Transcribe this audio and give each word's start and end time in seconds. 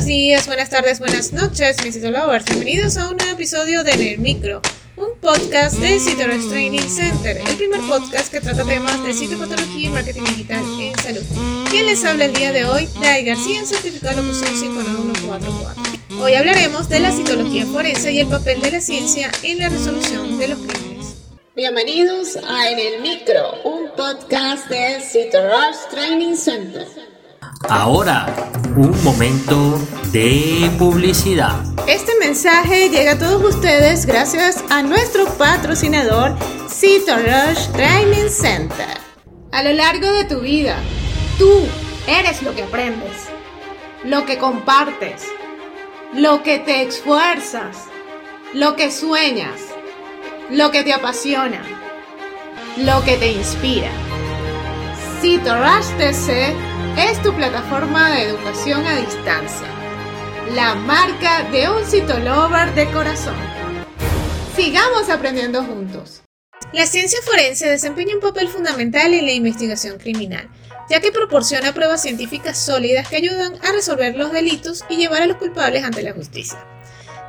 buenos 0.00 0.06
días, 0.06 0.46
buenas 0.46 0.70
tardes, 0.70 0.98
buenas 0.98 1.32
noches, 1.34 1.76
mis 1.84 2.02
Lovers. 2.02 2.46
Bienvenidos 2.46 2.96
a 2.96 3.10
un 3.10 3.18
nuevo 3.18 3.32
episodio 3.32 3.84
de 3.84 4.14
En 4.14 4.22
Micro, 4.22 4.62
un 4.96 5.10
podcast 5.20 5.76
de 5.76 6.00
Citorus 6.00 6.48
Training 6.48 6.88
Center, 6.88 7.36
el 7.36 7.56
primer 7.56 7.82
podcast 7.82 8.32
que 8.32 8.40
trata 8.40 8.64
temas 8.64 9.04
de 9.04 9.12
citopatología 9.12 9.88
y 9.88 9.92
marketing 9.92 10.24
digital 10.24 10.64
en 10.80 10.98
salud. 11.00 11.20
¿Quién 11.70 11.84
les 11.84 12.02
habla 12.02 12.24
el 12.24 12.32
día 12.32 12.50
de 12.50 12.64
hoy? 12.64 12.88
Dai 13.02 13.26
García, 13.26 13.58
en 13.60 13.66
certificado 13.66 14.16
de 14.16 14.22
locución 14.22 14.54
59144. 14.54 16.22
Hoy 16.22 16.32
hablaremos 16.32 16.88
de 16.88 17.00
la 17.00 17.12
citología 17.12 17.66
forense 17.66 18.10
y 18.10 18.20
el 18.20 18.28
papel 18.28 18.62
de 18.62 18.70
la 18.70 18.80
ciencia 18.80 19.30
en 19.42 19.58
la 19.58 19.68
resolución 19.68 20.38
de 20.38 20.48
los 20.48 20.58
crímenes. 20.60 21.16
Bienvenidos 21.54 22.38
a 22.48 22.70
En 22.70 22.78
el 22.78 23.02
Micro, 23.02 23.52
un 23.64 23.90
podcast 23.94 24.66
de 24.70 25.02
Citorus 25.02 25.90
Training 25.90 26.36
Center. 26.36 26.86
Ahora, 27.68 28.49
un 28.76 29.02
momento 29.02 29.80
de 30.12 30.70
publicidad. 30.78 31.64
Este 31.86 32.12
mensaje 32.20 32.88
llega 32.88 33.12
a 33.12 33.18
todos 33.18 33.54
ustedes 33.54 34.06
gracias 34.06 34.62
a 34.70 34.82
nuestro 34.82 35.26
patrocinador 35.36 36.36
Cito 36.68 37.16
Rush 37.16 37.68
Training 37.72 38.28
Center. 38.28 38.98
A 39.52 39.62
lo 39.62 39.72
largo 39.72 40.12
de 40.12 40.24
tu 40.24 40.40
vida, 40.40 40.76
tú 41.38 41.50
eres 42.06 42.42
lo 42.42 42.54
que 42.54 42.62
aprendes, 42.62 43.28
lo 44.04 44.24
que 44.24 44.38
compartes, 44.38 45.22
lo 46.14 46.42
que 46.42 46.58
te 46.60 46.82
esfuerzas, 46.82 47.76
lo 48.54 48.76
que 48.76 48.90
sueñas, 48.90 49.60
lo 50.50 50.70
que 50.70 50.84
te 50.84 50.92
apasiona, 50.92 51.62
lo 52.76 53.02
que 53.04 53.16
te 53.16 53.32
inspira. 53.32 53.90
Cito 55.20 55.54
Rush 55.56 55.88
TC 55.98 56.69
es 56.96 57.22
tu 57.22 57.34
plataforma 57.34 58.10
de 58.10 58.24
educación 58.24 58.84
a 58.84 58.96
distancia, 58.96 59.66
la 60.54 60.74
marca 60.74 61.44
de 61.50 61.68
un 61.68 61.84
citolover 61.84 62.74
de 62.74 62.90
corazón. 62.90 63.36
Sigamos 64.56 65.08
aprendiendo 65.08 65.62
juntos. 65.62 66.22
La 66.72 66.86
ciencia 66.86 67.18
forense 67.24 67.68
desempeña 67.68 68.14
un 68.14 68.20
papel 68.20 68.48
fundamental 68.48 69.14
en 69.14 69.26
la 69.26 69.32
investigación 69.32 69.98
criminal, 69.98 70.48
ya 70.88 71.00
que 71.00 71.12
proporciona 71.12 71.72
pruebas 71.72 72.02
científicas 72.02 72.58
sólidas 72.58 73.08
que 73.08 73.16
ayudan 73.16 73.54
a 73.62 73.72
resolver 73.72 74.16
los 74.16 74.32
delitos 74.32 74.84
y 74.88 74.96
llevar 74.96 75.22
a 75.22 75.26
los 75.26 75.36
culpables 75.36 75.84
ante 75.84 76.02
la 76.02 76.12
justicia. 76.12 76.58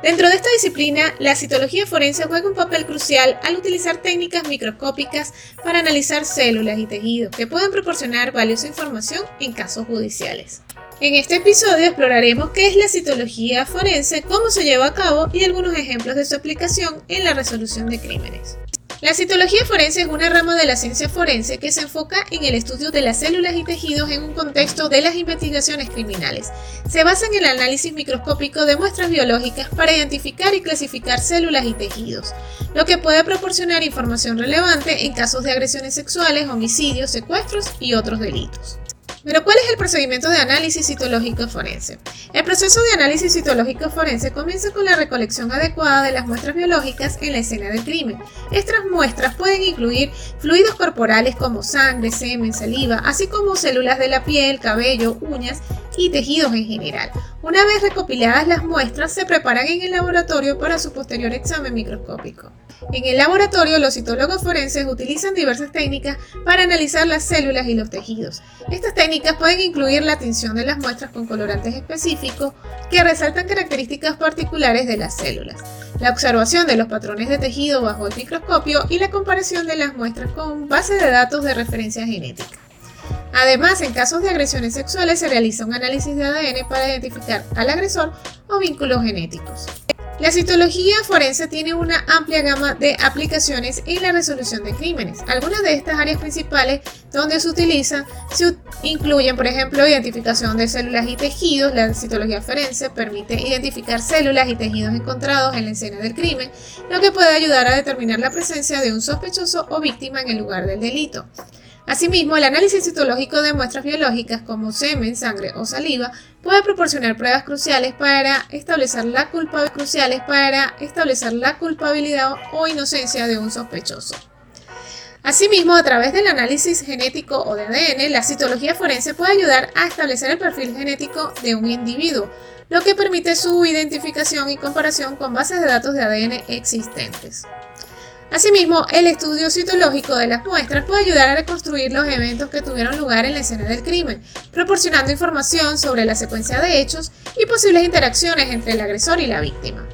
Dentro 0.02 0.28
de 0.28 0.34
esta 0.34 0.50
disciplina, 0.50 1.14
la 1.20 1.36
citología 1.36 1.86
forense 1.86 2.24
juega 2.24 2.48
un 2.48 2.56
papel 2.56 2.86
crucial 2.86 3.38
al 3.44 3.56
utilizar 3.56 3.98
técnicas 3.98 4.48
microscópicas 4.48 5.32
para 5.62 5.78
analizar 5.78 6.24
células 6.24 6.80
y 6.80 6.86
tejidos 6.86 7.36
que 7.36 7.46
pueden 7.46 7.70
proporcionar 7.70 8.32
valiosa 8.32 8.66
información 8.66 9.22
en 9.38 9.52
casos 9.52 9.86
judiciales. 9.86 10.62
En 11.00 11.14
este 11.14 11.36
episodio 11.36 11.86
exploraremos 11.86 12.50
qué 12.50 12.66
es 12.66 12.74
la 12.74 12.88
citología 12.88 13.64
forense, 13.64 14.22
cómo 14.22 14.50
se 14.50 14.64
lleva 14.64 14.86
a 14.86 14.94
cabo 14.94 15.28
y 15.32 15.44
algunos 15.44 15.74
ejemplos 15.76 16.16
de 16.16 16.24
su 16.24 16.34
aplicación 16.34 17.04
en 17.06 17.22
la 17.22 17.34
resolución 17.34 17.88
de 17.88 18.00
crímenes. 18.00 18.58
La 19.02 19.14
citología 19.14 19.64
forense 19.66 20.02
es 20.02 20.06
una 20.06 20.28
rama 20.28 20.54
de 20.54 20.64
la 20.64 20.76
ciencia 20.76 21.08
forense 21.08 21.58
que 21.58 21.72
se 21.72 21.80
enfoca 21.80 22.24
en 22.30 22.44
el 22.44 22.54
estudio 22.54 22.92
de 22.92 23.02
las 23.02 23.18
células 23.18 23.56
y 23.56 23.64
tejidos 23.64 24.08
en 24.12 24.22
un 24.22 24.32
contexto 24.32 24.88
de 24.88 25.00
las 25.00 25.16
investigaciones 25.16 25.90
criminales. 25.90 26.50
Se 26.88 27.02
basa 27.02 27.26
en 27.26 27.34
el 27.34 27.46
análisis 27.46 27.92
microscópico 27.92 28.64
de 28.64 28.76
muestras 28.76 29.10
biológicas 29.10 29.68
para 29.70 29.90
identificar 29.90 30.54
y 30.54 30.62
clasificar 30.62 31.18
células 31.18 31.64
y 31.64 31.72
tejidos, 31.72 32.32
lo 32.76 32.84
que 32.84 32.96
puede 32.96 33.24
proporcionar 33.24 33.82
información 33.82 34.38
relevante 34.38 35.04
en 35.04 35.14
casos 35.14 35.42
de 35.42 35.50
agresiones 35.50 35.94
sexuales, 35.94 36.48
homicidios, 36.48 37.10
secuestros 37.10 37.72
y 37.80 37.94
otros 37.94 38.20
delitos. 38.20 38.78
Pero 39.24 39.44
¿cuál 39.44 39.56
es 39.58 39.70
el 39.70 39.76
procedimiento 39.76 40.28
de 40.28 40.38
análisis 40.38 40.86
citológico 40.86 41.46
forense? 41.48 41.98
El 42.32 42.44
proceso 42.44 42.80
de 42.82 42.92
análisis 42.92 43.32
citológico 43.32 43.88
forense 43.88 44.32
comienza 44.32 44.72
con 44.72 44.84
la 44.84 44.96
recolección 44.96 45.52
adecuada 45.52 46.02
de 46.02 46.12
las 46.12 46.26
muestras 46.26 46.56
biológicas 46.56 47.18
en 47.20 47.32
la 47.32 47.38
escena 47.38 47.68
del 47.68 47.84
crimen. 47.84 48.18
Estas 48.50 48.84
muestras 48.90 49.36
pueden 49.36 49.62
incluir 49.62 50.10
fluidos 50.40 50.74
corporales 50.74 51.36
como 51.36 51.62
sangre, 51.62 52.10
semen, 52.10 52.52
saliva, 52.52 52.96
así 53.04 53.28
como 53.28 53.54
células 53.54 53.98
de 53.98 54.08
la 54.08 54.24
piel, 54.24 54.58
cabello, 54.58 55.16
uñas 55.20 55.60
y 55.96 56.10
tejidos 56.10 56.52
en 56.52 56.66
general. 56.66 57.10
Una 57.42 57.64
vez 57.64 57.82
recopiladas 57.82 58.46
las 58.46 58.64
muestras, 58.64 59.12
se 59.12 59.26
preparan 59.26 59.66
en 59.66 59.82
el 59.82 59.90
laboratorio 59.90 60.58
para 60.58 60.78
su 60.78 60.92
posterior 60.92 61.32
examen 61.32 61.74
microscópico. 61.74 62.52
En 62.92 63.04
el 63.04 63.16
laboratorio, 63.16 63.78
los 63.78 63.94
citólogos 63.94 64.42
forenses 64.42 64.86
utilizan 64.86 65.34
diversas 65.34 65.70
técnicas 65.72 66.18
para 66.44 66.64
analizar 66.64 67.06
las 67.06 67.22
células 67.22 67.66
y 67.66 67.74
los 67.74 67.90
tejidos. 67.90 68.42
Estas 68.70 68.94
técnicas 68.94 69.36
pueden 69.36 69.60
incluir 69.60 70.02
la 70.02 70.18
tinción 70.18 70.54
de 70.54 70.66
las 70.66 70.78
muestras 70.78 71.10
con 71.10 71.26
colorantes 71.26 71.74
específicos 71.74 72.54
que 72.90 73.04
resaltan 73.04 73.46
características 73.46 74.16
particulares 74.16 74.86
de 74.86 74.96
las 74.96 75.16
células, 75.16 75.56
la 76.00 76.10
observación 76.10 76.66
de 76.66 76.76
los 76.76 76.88
patrones 76.88 77.28
de 77.28 77.38
tejido 77.38 77.82
bajo 77.82 78.06
el 78.06 78.16
microscopio 78.16 78.84
y 78.88 78.98
la 78.98 79.10
comparación 79.10 79.66
de 79.66 79.76
las 79.76 79.96
muestras 79.96 80.32
con 80.32 80.68
base 80.68 80.94
de 80.94 81.10
datos 81.10 81.44
de 81.44 81.54
referencia 81.54 82.06
genética. 82.06 82.61
Además, 83.34 83.80
en 83.80 83.92
casos 83.92 84.22
de 84.22 84.30
agresiones 84.30 84.74
sexuales 84.74 85.20
se 85.20 85.28
realiza 85.28 85.64
un 85.64 85.74
análisis 85.74 86.14
de 86.16 86.24
ADN 86.24 86.68
para 86.68 86.88
identificar 86.88 87.44
al 87.56 87.70
agresor 87.70 88.12
o 88.48 88.58
vínculos 88.58 89.02
genéticos. 89.02 89.66
La 90.22 90.30
citología 90.30 90.94
forense 91.04 91.48
tiene 91.48 91.74
una 91.74 92.04
amplia 92.06 92.42
gama 92.42 92.74
de 92.74 92.96
aplicaciones 93.02 93.82
en 93.86 94.02
la 94.02 94.12
resolución 94.12 94.62
de 94.62 94.72
crímenes. 94.72 95.18
Algunas 95.26 95.62
de 95.62 95.74
estas 95.74 95.98
áreas 95.98 96.20
principales 96.20 96.80
donde 97.10 97.40
se 97.40 97.48
utiliza 97.48 98.06
se 98.32 98.54
incluyen, 98.84 99.34
por 99.34 99.48
ejemplo, 99.48 99.84
identificación 99.84 100.56
de 100.56 100.68
células 100.68 101.08
y 101.08 101.16
tejidos. 101.16 101.74
La 101.74 101.92
citología 101.92 102.40
forense 102.40 102.90
permite 102.90 103.34
identificar 103.34 104.00
células 104.00 104.48
y 104.48 104.54
tejidos 104.54 104.94
encontrados 104.94 105.56
en 105.56 105.64
la 105.64 105.72
escena 105.72 105.96
del 105.98 106.14
crimen, 106.14 106.52
lo 106.88 107.00
que 107.00 107.10
puede 107.10 107.34
ayudar 107.34 107.66
a 107.66 107.74
determinar 107.74 108.20
la 108.20 108.30
presencia 108.30 108.80
de 108.80 108.92
un 108.92 109.02
sospechoso 109.02 109.66
o 109.70 109.80
víctima 109.80 110.20
en 110.20 110.28
el 110.28 110.38
lugar 110.38 110.66
del 110.66 110.78
delito. 110.78 111.26
Asimismo, 111.86 112.36
el 112.36 112.44
análisis 112.44 112.84
citológico 112.84 113.42
de 113.42 113.54
muestras 113.54 113.84
biológicas 113.84 114.42
como 114.42 114.72
semen, 114.72 115.16
sangre 115.16 115.52
o 115.56 115.64
saliva 115.64 116.12
puede 116.42 116.62
proporcionar 116.62 117.16
pruebas 117.16 117.42
cruciales 117.42 117.92
para 117.92 118.46
establecer 118.50 119.04
la 121.32 121.58
culpabilidad 121.58 122.34
o 122.52 122.66
inocencia 122.68 123.26
de 123.26 123.38
un 123.38 123.50
sospechoso. 123.50 124.14
Asimismo, 125.24 125.74
a 125.74 125.82
través 125.82 126.12
del 126.12 126.26
análisis 126.26 126.82
genético 126.82 127.40
o 127.42 127.54
de 127.54 127.66
ADN, 127.66 128.10
la 128.10 128.22
citología 128.22 128.74
forense 128.74 129.14
puede 129.14 129.32
ayudar 129.32 129.70
a 129.76 129.86
establecer 129.86 130.32
el 130.32 130.38
perfil 130.38 130.76
genético 130.76 131.32
de 131.42 131.54
un 131.54 131.68
individuo, 131.68 132.28
lo 132.68 132.80
que 132.80 132.96
permite 132.96 133.36
su 133.36 133.64
identificación 133.64 134.50
y 134.50 134.56
comparación 134.56 135.14
con 135.16 135.32
bases 135.32 135.60
de 135.60 135.66
datos 135.66 135.94
de 135.94 136.02
ADN 136.02 136.42
existentes. 136.48 137.44
Asimismo, 138.32 138.86
el 138.90 139.06
estudio 139.08 139.50
citológico 139.50 140.16
de 140.16 140.26
las 140.26 140.42
muestras 140.42 140.86
puede 140.86 141.04
ayudar 141.04 141.28
a 141.28 141.34
reconstruir 141.34 141.92
los 141.92 142.06
eventos 142.06 142.48
que 142.48 142.62
tuvieron 142.62 142.96
lugar 142.96 143.26
en 143.26 143.34
la 143.34 143.40
escena 143.40 143.68
del 143.68 143.82
crimen, 143.82 144.22
proporcionando 144.50 145.12
información 145.12 145.76
sobre 145.76 146.06
la 146.06 146.14
secuencia 146.14 146.58
de 146.58 146.80
hechos 146.80 147.12
y 147.36 147.44
posibles 147.44 147.84
interacciones 147.84 148.50
entre 148.50 148.72
el 148.72 148.80
agresor 148.80 149.20
y 149.20 149.26
la 149.26 149.42
víctima. 149.42 149.86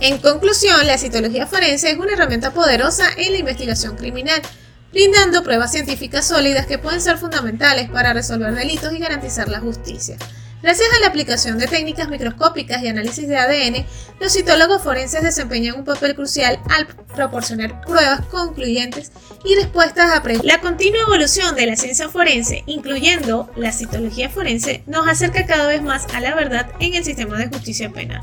En 0.00 0.18
conclusión, 0.18 0.84
la 0.84 0.98
citología 0.98 1.46
forense 1.46 1.92
es 1.92 1.98
una 1.98 2.14
herramienta 2.14 2.52
poderosa 2.52 3.04
en 3.16 3.30
la 3.30 3.38
investigación 3.38 3.96
criminal, 3.96 4.42
brindando 4.90 5.44
pruebas 5.44 5.70
científicas 5.70 6.26
sólidas 6.26 6.66
que 6.66 6.78
pueden 6.78 7.00
ser 7.00 7.16
fundamentales 7.16 7.90
para 7.90 8.12
resolver 8.12 8.56
delitos 8.56 8.92
y 8.92 8.98
garantizar 8.98 9.48
la 9.48 9.60
justicia. 9.60 10.16
Gracias 10.62 10.88
a 10.96 11.00
la 11.00 11.08
aplicación 11.08 11.58
de 11.58 11.66
técnicas 11.66 12.08
microscópicas 12.08 12.80
y 12.82 12.88
análisis 12.88 13.26
de 13.26 13.36
ADN, 13.36 13.84
los 14.20 14.32
citólogos 14.32 14.80
forenses 14.82 15.24
desempeñan 15.24 15.76
un 15.76 15.84
papel 15.84 16.14
crucial 16.14 16.60
al 16.70 16.86
proporcionar 16.86 17.80
pruebas 17.80 18.24
concluyentes 18.26 19.10
y 19.44 19.56
respuestas 19.56 20.12
a 20.12 20.22
preguntas. 20.22 20.46
La 20.46 20.60
continua 20.60 21.02
evolución 21.02 21.56
de 21.56 21.66
la 21.66 21.74
ciencia 21.74 22.08
forense, 22.08 22.62
incluyendo 22.66 23.50
la 23.56 23.72
citología 23.72 24.30
forense, 24.30 24.84
nos 24.86 25.08
acerca 25.08 25.46
cada 25.46 25.66
vez 25.66 25.82
más 25.82 26.06
a 26.14 26.20
la 26.20 26.34
verdad 26.36 26.70
en 26.78 26.94
el 26.94 27.04
sistema 27.04 27.38
de 27.38 27.48
justicia 27.48 27.90
penal. 27.90 28.22